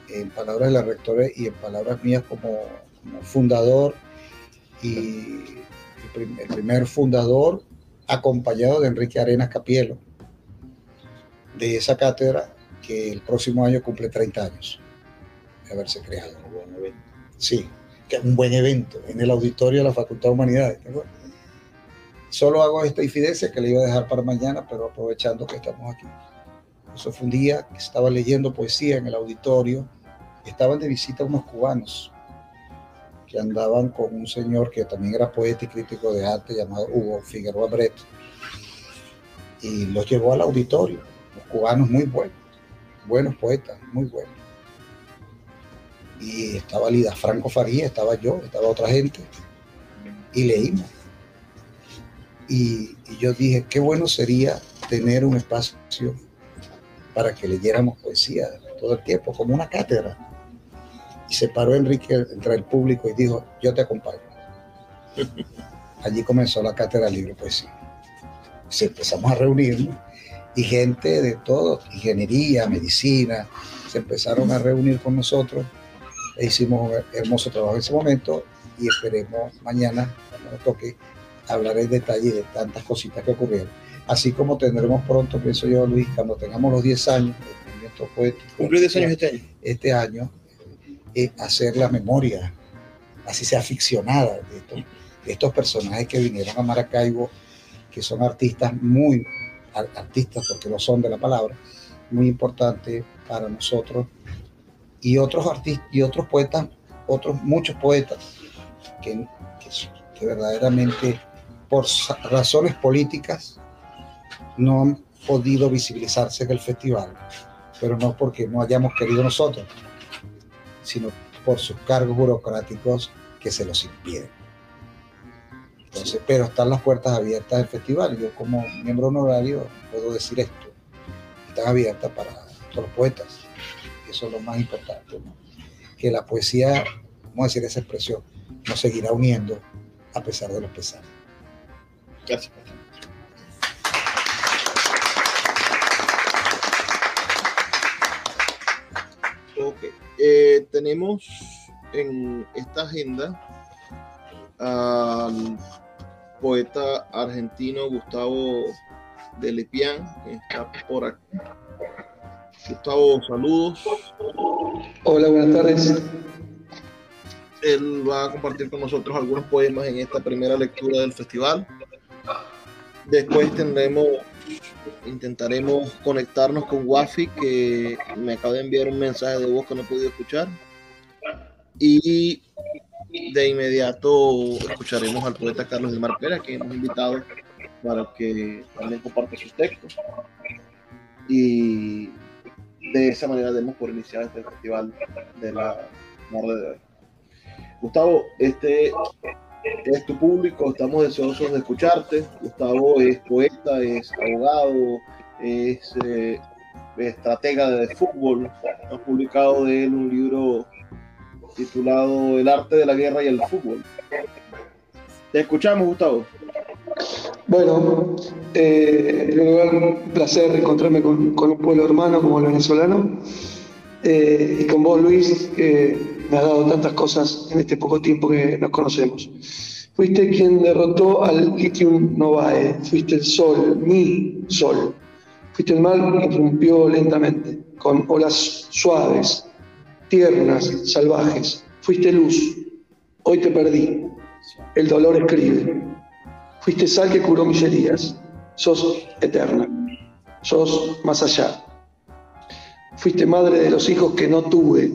[0.09, 2.59] en palabras de la rectora y en palabras mías como,
[3.03, 3.95] como fundador
[4.83, 5.63] y
[6.15, 7.63] el, el primer fundador
[8.09, 9.97] acompañado de Enrique Arenas Capielo
[11.57, 14.81] de esa cátedra que el próximo año cumple 30 años
[15.67, 16.37] de haberse creado.
[16.47, 16.99] Un buen evento.
[17.37, 17.69] Sí,
[18.09, 20.79] que es un buen evento en el auditorio de la Facultad de Humanidades.
[22.29, 25.95] Solo hago esta infidencia que le iba a dejar para mañana, pero aprovechando que estamos
[25.95, 26.07] aquí.
[26.95, 29.89] Eso fue un día que estaba leyendo poesía en el auditorio.
[30.45, 32.13] Estaban de visita unos cubanos
[33.27, 37.21] que andaban con un señor que también era poeta y crítico de arte llamado Hugo
[37.21, 37.93] Figueroa Brett.
[39.63, 41.01] Y los llevó al auditorio,
[41.37, 42.40] los cubanos muy buenos
[43.11, 44.33] buenos poetas, muy buenos.
[46.21, 49.21] Y estaba Lida Franco Faría, estaba yo, estaba otra gente,
[50.33, 50.87] y leímos.
[52.49, 56.15] Y, y, yo dije, qué bueno sería tener un espacio
[57.15, 58.49] para que leyéramos poesía
[58.81, 60.17] todo el tiempo, como una cátedra.
[61.29, 64.19] Y se paró Enrique entre el público y dijo, yo te acompaño.
[66.03, 67.73] Allí comenzó la cátedra Libre Poesía.
[68.69, 69.97] Se empezamos a reunirnos
[70.57, 73.49] y gente de todo, ingeniería, medicina,
[73.89, 75.65] se empezaron a reunir con nosotros
[76.37, 78.45] e hicimos un hermoso trabajo en ese momento
[78.79, 80.97] y esperemos mañana, cuando nos toque,
[81.49, 83.69] hablar en detalle de tantas cositas que ocurrieron.
[84.07, 88.45] Así como tendremos pronto, pienso yo, Luis, cuando tengamos los 10 años del movimiento poético.
[88.57, 89.41] ¿Cumple 10 años este año?
[89.63, 90.31] Este año,
[91.15, 92.53] eh, hacer la memoria,
[93.27, 94.85] así sea ficcionada, de estos,
[95.27, 97.31] de estos personajes que vinieron a Maracaibo,
[97.91, 99.27] que son artistas muy
[99.75, 101.57] artistas, porque lo son de la palabra,
[102.11, 104.07] muy importante para nosotros.
[105.01, 106.69] Y otros artistas y otros poetas,
[107.07, 108.37] otros muchos poetas
[109.03, 109.27] que,
[109.61, 109.71] que,
[110.19, 111.21] que verdaderamente
[111.69, 111.87] por
[112.31, 113.61] razones políticas
[114.57, 117.15] no han podido visibilizarse en el festival,
[117.81, 119.67] pero no porque no hayamos querido nosotros,
[120.83, 121.09] sino
[121.45, 124.40] por sus cargos burocráticos que se los impiden.
[125.93, 128.17] Entonces, pero están las puertas abiertas del festival.
[128.17, 130.73] Yo como miembro honorario puedo decir esto.
[131.49, 132.31] Están abiertas para
[132.71, 133.27] todos los poetas.
[134.09, 135.19] Eso es lo más importante.
[135.19, 135.35] ¿no?
[135.99, 136.85] Que la poesía,
[137.25, 138.23] vamos a decir esa expresión,
[138.69, 139.61] nos seguirá uniendo
[140.15, 141.09] a pesar de los pesares.
[142.27, 142.53] Gracias.
[149.61, 149.77] Ok.
[150.19, 151.27] Eh, tenemos
[151.93, 153.41] en esta agenda
[154.59, 155.59] al
[156.41, 158.65] poeta argentino Gustavo
[159.41, 161.39] de Lepian, que está por aquí.
[162.69, 163.85] Gustavo, saludos.
[165.05, 166.03] Hola, buenas tardes.
[167.63, 171.67] Él va a compartir con nosotros algunos poemas en esta primera lectura del festival.
[173.07, 174.07] Después tendremos,
[175.07, 179.83] intentaremos conectarnos con Wafi, que me acaba de enviar un mensaje de voz que no
[179.83, 180.49] he podido escuchar.
[181.79, 182.43] Y
[183.33, 187.23] de inmediato escucharemos al poeta Carlos de Marpera, que hemos invitado
[187.83, 189.97] para que también comparte sus textos.
[191.29, 192.11] Y
[192.93, 194.93] de esa manera demos por iniciar este festival
[195.41, 195.89] de la
[196.31, 196.77] tarde de hoy.
[197.81, 198.93] Gustavo, este
[199.85, 202.25] es tu público, estamos deseosos de escucharte.
[202.41, 204.99] Gustavo es poeta, es abogado,
[205.41, 206.41] es eh,
[206.99, 208.51] estratega de fútbol.
[208.91, 210.67] Ha publicado de él un libro
[211.55, 213.83] titulado El arte de la guerra y el fútbol.
[215.33, 216.25] Te escuchamos, Gustavo.
[217.47, 218.17] Bueno,
[218.55, 223.21] eh, en primer lugar, un placer encontrarme con, con un pueblo hermano como el venezolano.
[224.03, 225.99] Eh, y con vos, Luis, que
[226.31, 229.29] me has dado tantas cosas en este poco tiempo que nos conocemos.
[229.95, 234.95] Fuiste quien derrotó al Lithium Novae, fuiste el sol, mi sol.
[235.53, 239.45] Fuiste el mal que irrumpió lentamente, con olas suaves,
[240.11, 241.65] tiernas, salvajes.
[241.81, 242.57] Fuiste luz,
[243.23, 244.07] hoy te perdí.
[244.75, 245.83] El dolor escribe.
[246.61, 248.21] Fuiste sal que curó mis heridas.
[248.57, 249.67] Sos eterna.
[250.43, 251.65] Sos más allá.
[252.97, 254.93] Fuiste madre de los hijos que no tuve.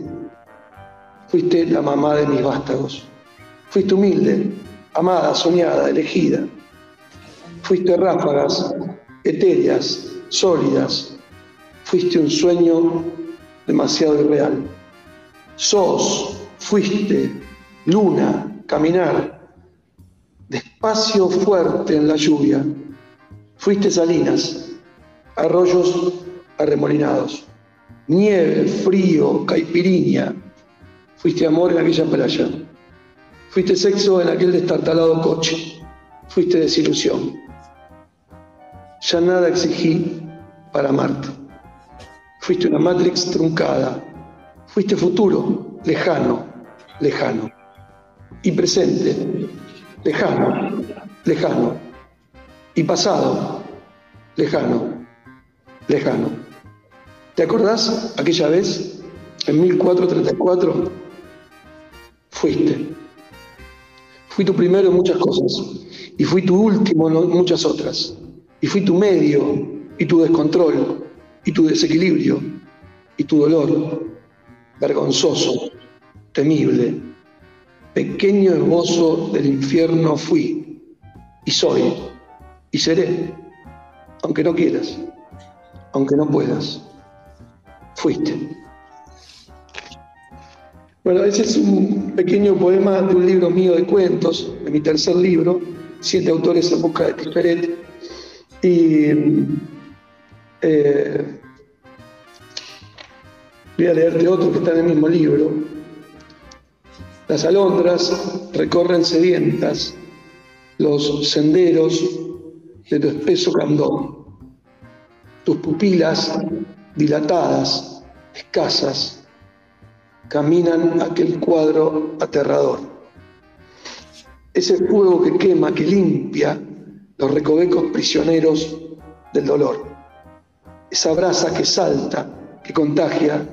[1.29, 3.03] Fuiste la mamá de mis vástagos.
[3.69, 4.51] Fuiste humilde,
[4.93, 6.45] amada, soñada, elegida.
[7.63, 8.75] Fuiste ráfagas,
[9.23, 11.17] etéreas, sólidas.
[11.85, 13.03] Fuiste un sueño
[13.65, 14.63] demasiado irreal.
[15.57, 17.31] Sos, fuiste,
[17.85, 19.39] luna, caminar,
[20.49, 22.65] despacio fuerte en la lluvia.
[23.57, 24.71] Fuiste salinas,
[25.37, 26.13] arroyos
[26.57, 27.45] arremolinados,
[28.07, 30.35] nieve, frío, caipirinha.
[31.15, 32.49] Fuiste amor en aquella playa.
[33.49, 35.81] Fuiste sexo en aquel destartalado coche.
[36.27, 37.33] Fuiste desilusión.
[39.01, 40.21] Ya nada exigí
[40.73, 41.29] para amarte.
[42.41, 44.03] Fuiste una Matrix truncada.
[44.75, 46.45] Fuiste futuro, lejano,
[46.99, 47.49] lejano.
[48.43, 49.47] Y presente,
[50.03, 50.83] lejano,
[51.23, 51.77] lejano.
[52.75, 53.63] Y pasado,
[54.35, 55.05] lejano,
[55.87, 56.27] lejano.
[57.35, 59.01] ¿Te acordás aquella vez,
[59.47, 60.91] en 1434?
[62.31, 62.85] Fuiste.
[64.27, 65.53] Fui tu primero en muchas cosas.
[66.17, 68.13] Y fui tu último en muchas otras.
[68.59, 69.55] Y fui tu medio,
[69.97, 71.01] y tu descontrol,
[71.45, 72.41] y tu desequilibrio,
[73.15, 74.14] y tu dolor.
[74.79, 75.71] Vergonzoso,
[76.33, 77.01] temible,
[77.93, 80.81] pequeño esbozo del infierno fui,
[81.45, 81.93] y soy,
[82.71, 83.33] y seré,
[84.23, 84.97] aunque no quieras,
[85.93, 86.81] aunque no puedas.
[87.95, 88.49] Fuiste.
[91.03, 95.15] Bueno, ese es un pequeño poema de un libro mío de cuentos, de mi tercer
[95.15, 95.61] libro,
[96.05, 97.75] Siete autores en busca de Tiferet.
[98.61, 99.07] Y
[100.61, 101.39] eh,
[103.77, 105.51] voy a leerte otro que está en el mismo libro.
[107.27, 109.95] Las alondras recorren sedientas
[110.77, 112.03] los senderos
[112.89, 114.25] de tu espeso candor.
[115.43, 116.37] Tus pupilas
[116.95, 118.03] dilatadas,
[118.33, 119.23] escasas,
[120.27, 122.79] caminan aquel cuadro aterrador.
[124.53, 126.59] Ese fuego que quema, que limpia
[127.17, 128.77] los recovecos prisioneros
[129.33, 129.85] del dolor.
[130.89, 133.45] Esa brasa que salta, que contagia,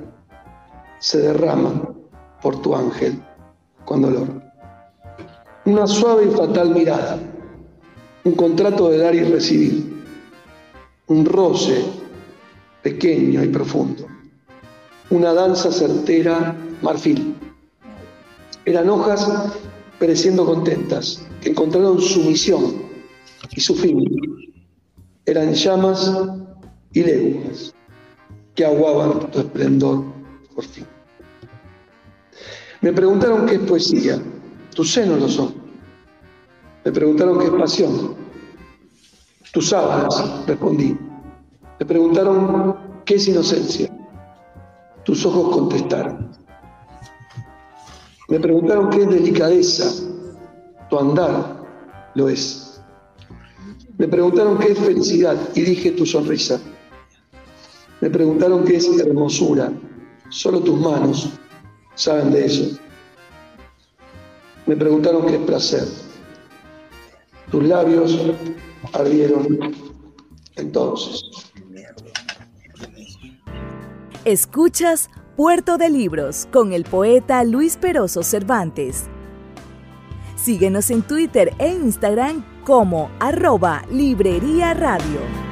[1.03, 1.82] se derrama
[2.40, 3.20] por tu ángel
[3.84, 4.40] con dolor.
[5.64, 7.18] Una suave y fatal mirada,
[8.22, 10.05] un contrato de dar y recibir,
[11.09, 11.84] un roce
[12.82, 14.07] pequeño y profundo,
[15.11, 17.34] una danza certera marfil.
[18.64, 19.28] Eran hojas
[19.98, 22.80] pereciendo contentas, que encontraron su misión
[23.50, 24.05] y su fin.
[25.26, 26.12] Eran llamas
[26.92, 27.74] y leguas
[28.55, 30.05] que aguaban tu esplendor
[30.55, 30.91] por fin.
[32.83, 34.20] Me preguntaron qué es poesía.
[34.74, 35.55] Tus senos lo son.
[36.85, 38.16] Me preguntaron qué es pasión.
[39.53, 40.99] Tus sábanas, respondí.
[41.78, 43.89] Me preguntaron qué es inocencia.
[45.05, 46.33] Tus ojos contestaron.
[48.28, 50.05] Me preguntaron qué es delicadeza.
[50.91, 51.62] Tu andar
[52.16, 52.83] lo es.
[53.97, 56.61] Me preguntaron qué es felicidad y dije tu sonrisa.
[58.01, 59.72] Me preguntaron qué es hermosura.
[60.30, 61.30] Solo tus manos
[61.95, 62.78] saben de eso.
[64.66, 65.84] me preguntaron qué es placer.
[67.51, 68.18] Tus labios
[68.93, 69.74] ardieron
[70.57, 71.22] entonces.
[74.24, 79.05] Escuchas Puerto de Libros con el poeta Luis Peroso Cervantes.
[80.36, 85.51] Síguenos en Twitter e Instagram como arroba Librería Radio.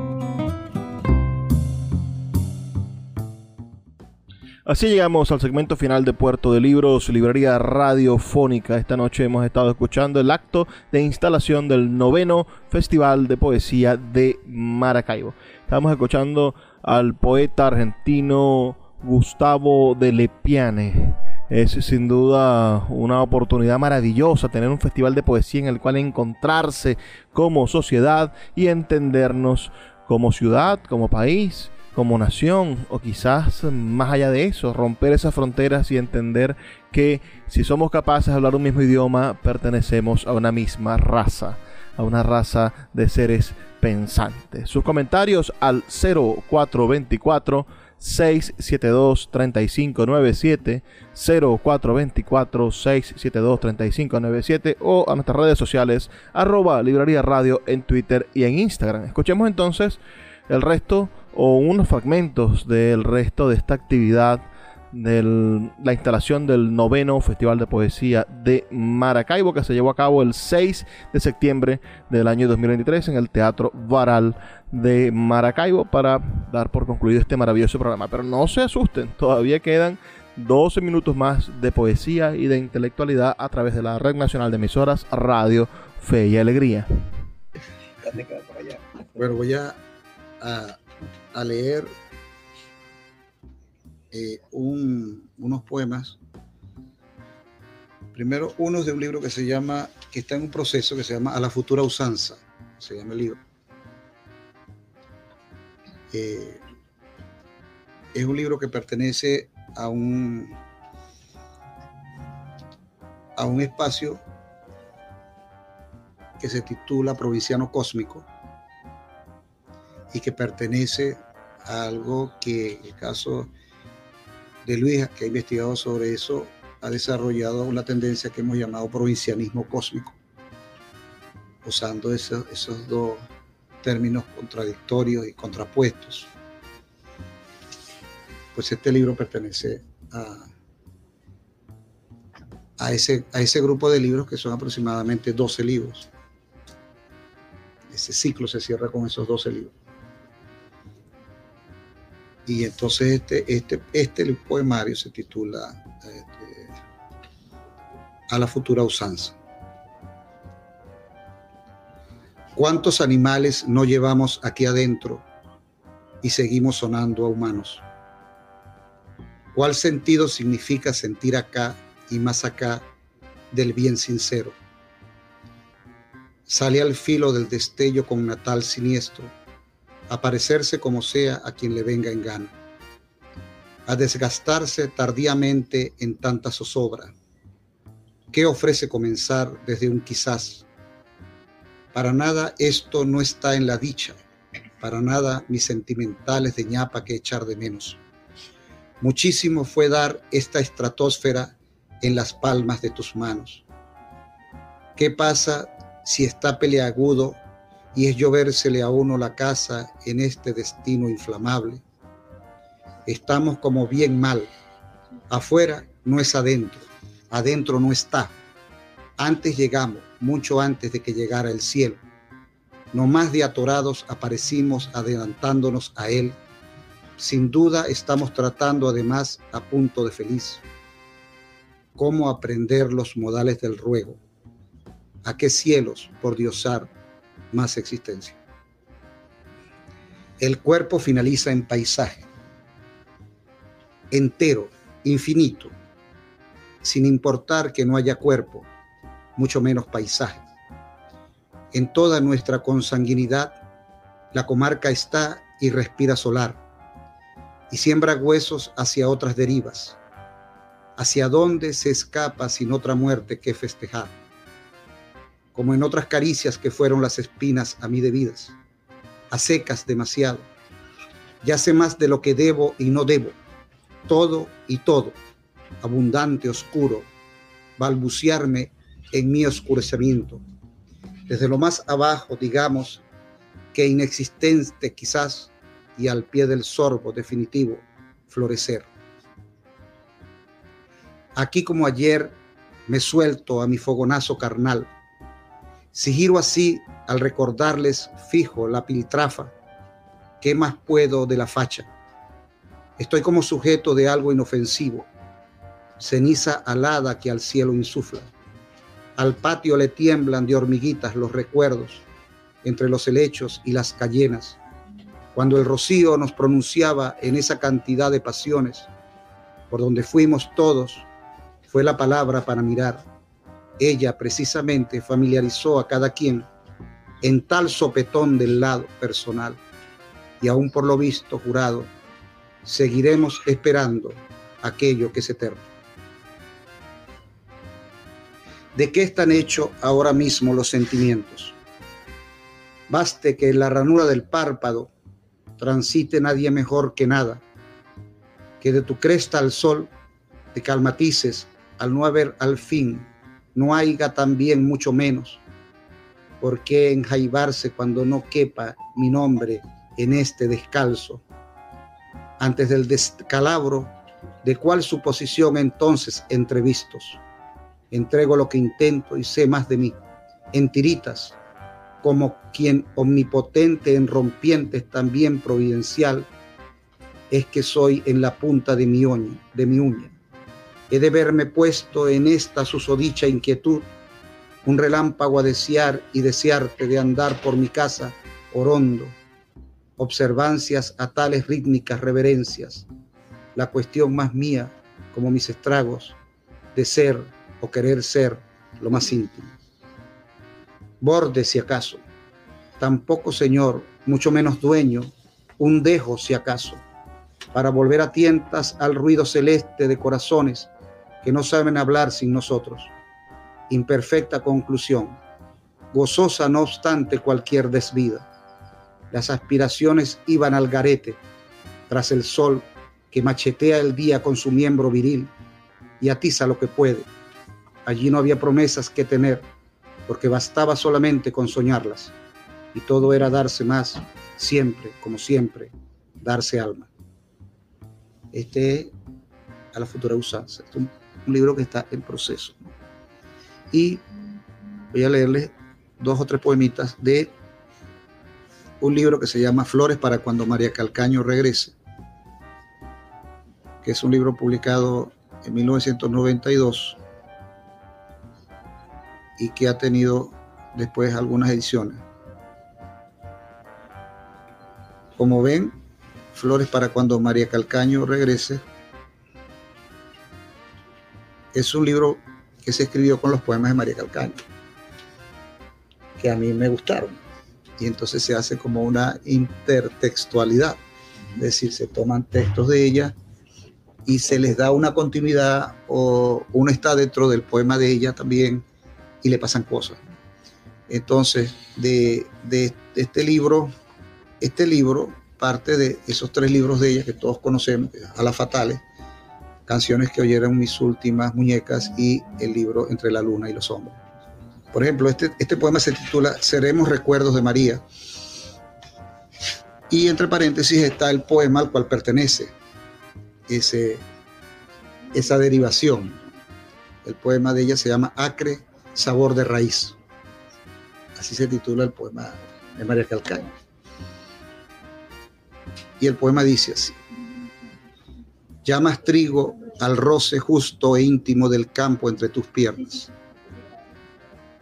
[4.71, 8.77] Así llegamos al segmento final de Puerto de Libros, Librería Radiofónica.
[8.77, 14.39] Esta noche hemos estado escuchando el acto de instalación del noveno Festival de Poesía de
[14.47, 15.33] Maracaibo.
[15.65, 21.15] Estamos escuchando al poeta argentino Gustavo de Lepiane.
[21.49, 26.97] Es sin duda una oportunidad maravillosa tener un festival de poesía en el cual encontrarse
[27.33, 29.69] como sociedad y entendernos
[30.07, 35.91] como ciudad, como país, como nación, o quizás más allá de eso, romper esas fronteras
[35.91, 36.55] y entender
[36.91, 41.57] que si somos capaces de hablar un mismo idioma, pertenecemos a una misma raza,
[41.97, 44.69] a una raza de seres pensantes.
[44.69, 47.65] Sus comentarios al 0424
[47.97, 50.81] 672 3597
[51.13, 58.57] 0424 672 3597 o a nuestras redes sociales arroba librería radio en Twitter y en
[58.57, 59.03] Instagram.
[59.03, 59.99] Escuchemos entonces
[60.49, 64.41] el resto o unos fragmentos del resto de esta actividad
[64.91, 65.23] de
[65.83, 70.33] la instalación del noveno Festival de Poesía de Maracaibo que se llevó a cabo el
[70.33, 71.79] 6 de septiembre
[72.09, 74.35] del año 2023 en el Teatro Varal
[74.71, 76.19] de Maracaibo para
[76.51, 78.07] dar por concluido este maravilloso programa.
[78.09, 79.97] Pero no se asusten, todavía quedan
[80.35, 84.57] 12 minutos más de poesía y de intelectualidad a través de la Red Nacional de
[84.57, 85.67] Emisoras Radio
[86.01, 86.85] Fe y Alegría.
[89.13, 89.73] Bueno, voy a
[90.41, 90.77] a
[91.43, 91.87] leer
[94.11, 96.19] eh, unos poemas.
[98.13, 101.13] Primero, uno de un libro que se llama, que está en un proceso que se
[101.13, 102.37] llama A la futura usanza,
[102.77, 103.39] se llama el libro.
[106.13, 106.59] Eh,
[108.13, 110.49] es un libro que pertenece a un,
[113.37, 114.19] a un espacio
[116.39, 118.25] que se titula Provinciano Cósmico
[120.13, 121.17] y que pertenece
[121.65, 123.47] a algo que en el caso
[124.65, 126.45] de Luis, que ha investigado sobre eso,
[126.81, 130.13] ha desarrollado una tendencia que hemos llamado provincianismo cósmico,
[131.65, 133.17] usando esos, esos dos
[133.81, 136.27] términos contradictorios y contrapuestos.
[138.55, 139.81] Pues este libro pertenece
[140.11, 140.45] a,
[142.79, 146.09] a, ese, a ese grupo de libros que son aproximadamente 12 libros.
[147.93, 149.73] Ese ciclo se cierra con esos 12 libros.
[152.47, 156.67] Y entonces este, este, este poemario se titula este,
[158.29, 159.33] A la futura usanza.
[162.55, 165.23] ¿Cuántos animales no llevamos aquí adentro
[166.21, 167.81] y seguimos sonando a humanos?
[169.55, 171.75] ¿Cuál sentido significa sentir acá
[172.09, 172.81] y más acá
[173.51, 174.51] del bien sincero?
[176.43, 179.23] Sale al filo del destello con natal siniestro
[180.11, 182.51] aparecerse como sea a quien le venga en gana,
[183.87, 187.13] a desgastarse tardíamente en tanta zozobra.
[188.29, 190.65] ¿Qué ofrece comenzar desde un quizás?
[191.93, 194.13] Para nada esto no está en la dicha,
[194.81, 197.97] para nada mis sentimentales de ñapa que echar de menos.
[198.99, 201.57] Muchísimo fue dar esta estratosfera
[202.01, 203.63] en las palmas de tus manos.
[204.97, 205.69] ¿Qué pasa
[206.03, 207.33] si está peleagudo
[207.95, 211.81] y es llovérsele a uno la casa en este destino inflamable?
[213.05, 214.47] Estamos como bien mal.
[215.29, 216.79] Afuera no es adentro,
[217.29, 218.29] adentro no está.
[219.17, 221.95] Antes llegamos, mucho antes de que llegara el cielo.
[222.93, 226.33] No más de atorados aparecimos adelantándonos a él.
[227.17, 230.59] Sin duda estamos tratando además a punto de feliz.
[231.95, 234.15] ¿Cómo aprender los modales del ruego?
[235.23, 236.89] ¿A qué cielos, por diosar,
[237.51, 238.35] más existencia?
[240.39, 242.25] El cuerpo finaliza en paisaje,
[244.09, 244.69] entero,
[245.03, 245.69] infinito,
[246.81, 248.63] sin importar que no haya cuerpo,
[249.37, 250.41] mucho menos paisaje.
[251.73, 253.53] En toda nuestra consanguinidad,
[254.33, 256.55] la comarca está y respira solar,
[257.71, 259.97] y siembra huesos hacia otras derivas.
[260.97, 264.20] ¿Hacia dónde se escapa sin otra muerte que festejar?
[265.53, 268.53] Como en otras caricias que fueron las espinas a mí debidas,
[269.29, 270.39] a secas demasiado.
[271.43, 273.31] Ya sé más de lo que debo y no debo,
[274.07, 275.11] todo y todo,
[275.81, 277.01] abundante, oscuro,
[277.77, 278.71] balbucearme
[279.11, 280.39] en mi oscurecimiento.
[281.27, 283.01] Desde lo más abajo, digamos,
[283.73, 285.51] que inexistente quizás,
[285.97, 287.77] y al pie del sorbo definitivo,
[288.27, 288.85] florecer.
[291.35, 292.31] Aquí como ayer
[292.87, 294.87] me suelto a mi fogonazo carnal.
[295.93, 299.51] Si giro así al recordarles fijo la piltrafa,
[300.39, 301.85] ¿qué más puedo de la facha?
[302.97, 305.05] Estoy como sujeto de algo inofensivo,
[305.99, 308.21] ceniza alada que al cielo insufla.
[309.17, 312.01] Al patio le tiemblan de hormiguitas los recuerdos
[312.63, 314.57] entre los helechos y las cayenas,
[315.35, 318.85] cuando el rocío nos pronunciaba en esa cantidad de pasiones,
[319.69, 321.03] por donde fuimos todos,
[321.67, 323.10] fue la palabra para mirar.
[323.83, 326.45] Ella precisamente familiarizó a cada quien
[327.23, 329.55] en tal sopetón del lado personal,
[330.39, 331.83] y aún por lo visto jurado,
[332.63, 334.13] seguiremos esperando
[334.61, 335.57] aquello que es eterno.
[338.77, 341.51] ¿De qué están hechos ahora mismo los sentimientos?
[342.87, 344.91] Baste que en la ranura del párpado
[345.57, 347.41] transite nadie mejor que nada,
[348.59, 349.89] que de tu cresta al sol
[350.53, 351.47] te calmatices
[351.79, 353.03] al no haber al fin,
[353.55, 355.39] no haya también mucho menos.
[356.39, 359.61] ¿Por qué enjaibarse cuando no quepa mi nombre
[359.97, 361.21] en este descalzo?
[362.41, 363.87] antes del descalabro,
[364.43, 367.19] de cuál suposición entonces entrevistos.
[367.91, 369.93] Entrego lo que intento y sé más de mí,
[370.51, 371.35] en tiritas,
[372.01, 376.25] como quien omnipotente en rompientes también providencial,
[377.29, 380.10] es que soy en la punta de mi uña, de mi uña.
[380.91, 383.81] He de verme puesto en esta susodicha inquietud,
[384.65, 388.13] un relámpago a desear y desearte de andar por mi casa
[388.53, 389.05] orondo,
[389.95, 392.87] observancias a tales rítmicas reverencias,
[393.55, 394.69] la cuestión más mía,
[395.15, 396.13] como mis estragos,
[396.75, 397.17] de ser
[397.61, 398.37] o querer ser
[398.81, 399.47] lo más íntimo.
[400.99, 401.99] Borde si acaso,
[402.81, 405.01] tampoco señor, mucho menos dueño,
[405.57, 406.75] un dejo si acaso,
[407.53, 410.67] para volver a tientas al ruido celeste de corazones
[411.23, 412.83] que no saben hablar sin nosotros.
[413.69, 415.09] Imperfecta conclusión,
[415.93, 418.31] gozosa no obstante cualquier desvida
[419.11, 421.15] las aspiraciones iban al garete
[421.89, 422.61] tras el sol
[423.09, 425.27] que machetea el día con su miembro viril
[425.99, 427.03] y atiza lo que puede.
[427.85, 429.41] Allí no había promesas que tener,
[430.07, 432.11] porque bastaba solamente con soñarlas,
[432.73, 434.01] y todo era darse más,
[434.37, 435.71] siempre, como siempre,
[436.15, 436.87] darse alma.
[438.31, 438.87] Este es
[439.73, 440.63] a la futura usanza.
[441.27, 442.53] Un, libro que está en proceso.
[443.71, 443.99] Y
[444.91, 445.51] voy a leerles
[445.99, 447.29] dos o tres poemitas de
[448.81, 451.73] un libro que se llama Flores para cuando María Calcaño regrese,
[453.83, 455.11] que es un libro publicado
[455.45, 456.97] en 1992
[459.39, 460.31] y que ha tenido
[460.75, 461.97] después algunas ediciones.
[465.17, 465.71] Como ven,
[466.33, 468.59] Flores para cuando María Calcaño regrese
[471.53, 472.17] es un libro
[472.63, 474.33] que se escribió con los poemas de María Calcaño,
[476.21, 477.09] que a mí me gustaron
[477.81, 480.75] y entonces se hace como una intertextualidad,
[481.35, 483.15] es decir, se toman textos de ella
[484.05, 488.63] y se les da una continuidad o uno está dentro del poema de ella también
[489.23, 489.97] y le pasan cosas.
[490.89, 493.71] Entonces, de, de este libro,
[494.41, 498.79] este libro parte de esos tres libros de ella que todos conocemos, A las Fatales,
[499.71, 503.95] Canciones que oyeron mis últimas muñecas y el libro Entre la Luna y los Hombres.
[504.73, 507.81] Por ejemplo, este, este poema se titula Seremos Recuerdos de María.
[509.89, 512.49] Y entre paréntesis está el poema al cual pertenece
[513.47, 513.95] ese,
[515.13, 516.11] esa derivación.
[517.05, 518.59] El poema de ella se llama Acre,
[518.93, 519.95] Sabor de Raíz.
[521.17, 522.29] Así se titula el poema
[522.77, 523.49] de María Calcaño.
[526.01, 526.91] Y el poema dice así.
[528.63, 533.11] Llamas trigo al roce justo e íntimo del campo entre tus piernas.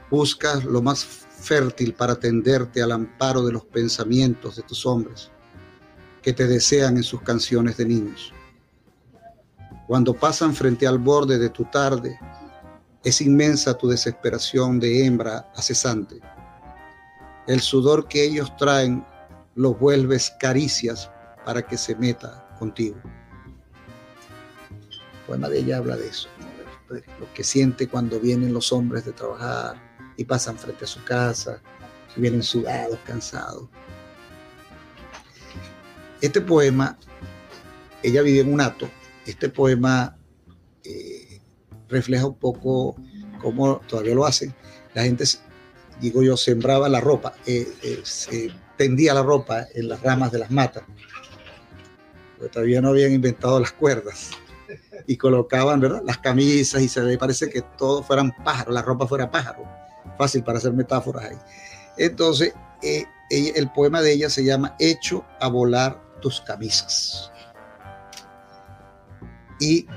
[0.09, 5.29] Buscas lo más fértil para tenderte al amparo de los pensamientos de tus hombres
[6.21, 8.33] que te desean en sus canciones de niños.
[9.87, 12.19] Cuando pasan frente al borde de tu tarde,
[13.03, 16.19] es inmensa tu desesperación de hembra acesante.
[17.47, 19.05] El sudor que ellos traen
[19.55, 21.09] lo vuelves caricias
[21.45, 23.01] para que se meta contigo.
[25.29, 26.27] Poema de ella habla de eso,
[26.89, 29.79] lo que siente cuando vienen los hombres de trabajar
[30.17, 31.61] y pasan frente a su casa,
[32.15, 33.69] vienen sudados, cansados.
[36.19, 36.97] Este poema,
[38.01, 38.89] ella vive en un hato,
[39.27, 40.17] este poema
[40.83, 41.39] eh,
[41.87, 42.95] refleja un poco
[43.39, 44.51] cómo todavía lo hacen.
[44.95, 45.25] La gente,
[46.01, 50.39] digo yo, sembraba la ropa, eh, eh, se tendía la ropa en las ramas de
[50.39, 50.85] las matas
[52.47, 54.31] todavía no habían inventado las cuerdas.
[55.07, 56.01] Y colocaban, ¿verdad?
[56.05, 59.63] Las camisas y se parece que todos fueran pájaros, la ropa fuera pájaro.
[60.17, 61.37] Fácil para hacer metáforas ahí.
[61.97, 67.31] Entonces, eh, el poema de ella se llama Hecho a volar tus camisas.
[69.59, 69.87] Y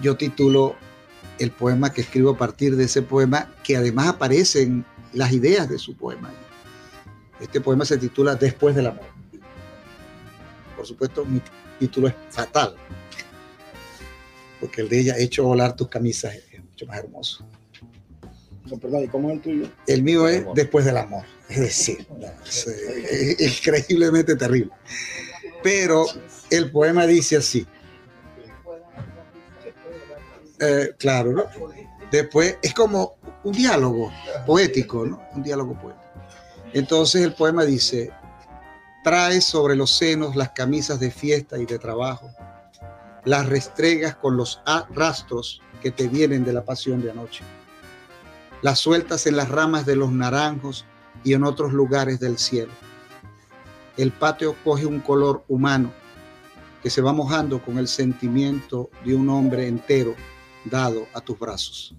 [0.00, 0.76] yo titulo
[1.38, 5.78] el poema que escribo a partir de ese poema, que además aparecen las ideas de
[5.78, 6.30] su poema.
[7.40, 9.06] Este poema se titula Después del amor.
[10.76, 11.40] Por supuesto, mi
[11.78, 12.76] título es fatal,
[14.60, 17.44] porque el de ella, hecho volar tus camisas, es mucho más hermoso.
[19.02, 19.68] ¿y cómo es el tuyo?
[19.86, 22.06] El mío es después del amor, es decir,
[22.46, 24.72] es, increíblemente terrible.
[25.62, 26.06] Pero
[26.50, 27.66] el poema dice así.
[30.60, 31.44] Eh, claro, ¿no?
[32.12, 34.12] Después es como un diálogo
[34.46, 35.22] poético, ¿no?
[35.34, 36.00] Un diálogo poético.
[36.72, 38.12] Entonces el poema dice,
[39.02, 42.30] Traes sobre los senos las camisas de fiesta y de trabajo,
[43.24, 44.60] las restregas con los
[44.94, 47.42] rastros que te vienen de la pasión de anoche.
[48.62, 50.84] Las sueltas en las ramas de los naranjos
[51.24, 52.72] y en otros lugares del cielo.
[53.96, 55.92] El patio coge un color humano
[56.82, 60.14] que se va mojando con el sentimiento de un hombre entero
[60.64, 61.94] dado a tus brazos.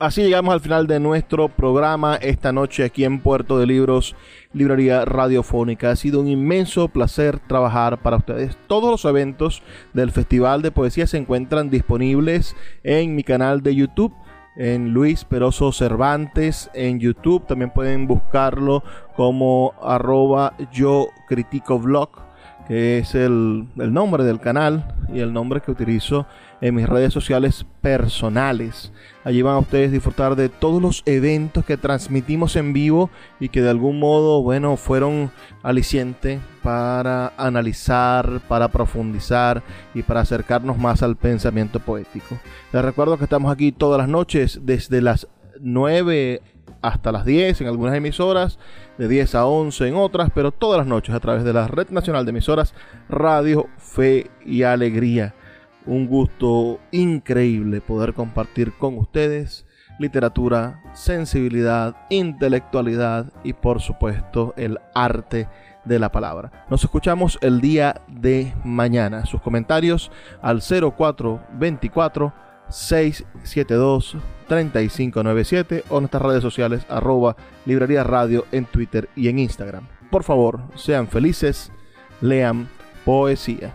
[0.00, 4.16] Así llegamos al final de nuestro programa esta noche aquí en Puerto de Libros,
[4.54, 5.90] Librería Radiofónica.
[5.90, 8.56] Ha sido un inmenso placer trabajar para ustedes.
[8.66, 14.14] Todos los eventos del Festival de Poesía se encuentran disponibles en mi canal de YouTube
[14.56, 17.46] en Luis Peroso Cervantes en YouTube.
[17.46, 18.82] También pueden buscarlo
[19.16, 22.08] como arroba yo critico vlog,
[22.66, 26.26] que es el, el nombre del canal y el nombre que utilizo
[26.60, 28.92] en mis redes sociales personales.
[29.24, 33.62] Allí van a ustedes disfrutar de todos los eventos que transmitimos en vivo y que
[33.62, 35.30] de algún modo, bueno, fueron
[35.62, 39.62] aliciente para analizar, para profundizar
[39.94, 42.38] y para acercarnos más al pensamiento poético.
[42.72, 45.28] Les recuerdo que estamos aquí todas las noches desde las
[45.60, 46.42] 9
[46.82, 48.58] hasta las 10 en algunas emisoras,
[48.96, 51.90] de 10 a 11 en otras, pero todas las noches a través de la Red
[51.90, 52.74] Nacional de Emisoras
[53.08, 55.34] Radio Fe y Alegría
[55.90, 59.66] un gusto increíble poder compartir con ustedes
[59.98, 65.48] literatura, sensibilidad, intelectualidad y por supuesto el arte
[65.84, 66.64] de la palabra.
[66.70, 69.26] Nos escuchamos el día de mañana.
[69.26, 72.32] Sus comentarios al 0424
[72.68, 74.16] 672
[74.46, 77.34] 3597 o nuestras redes sociales arroba
[77.66, 79.88] librería radio en Twitter y en Instagram.
[80.10, 81.72] Por favor, sean felices,
[82.20, 82.68] lean
[83.04, 83.74] poesía.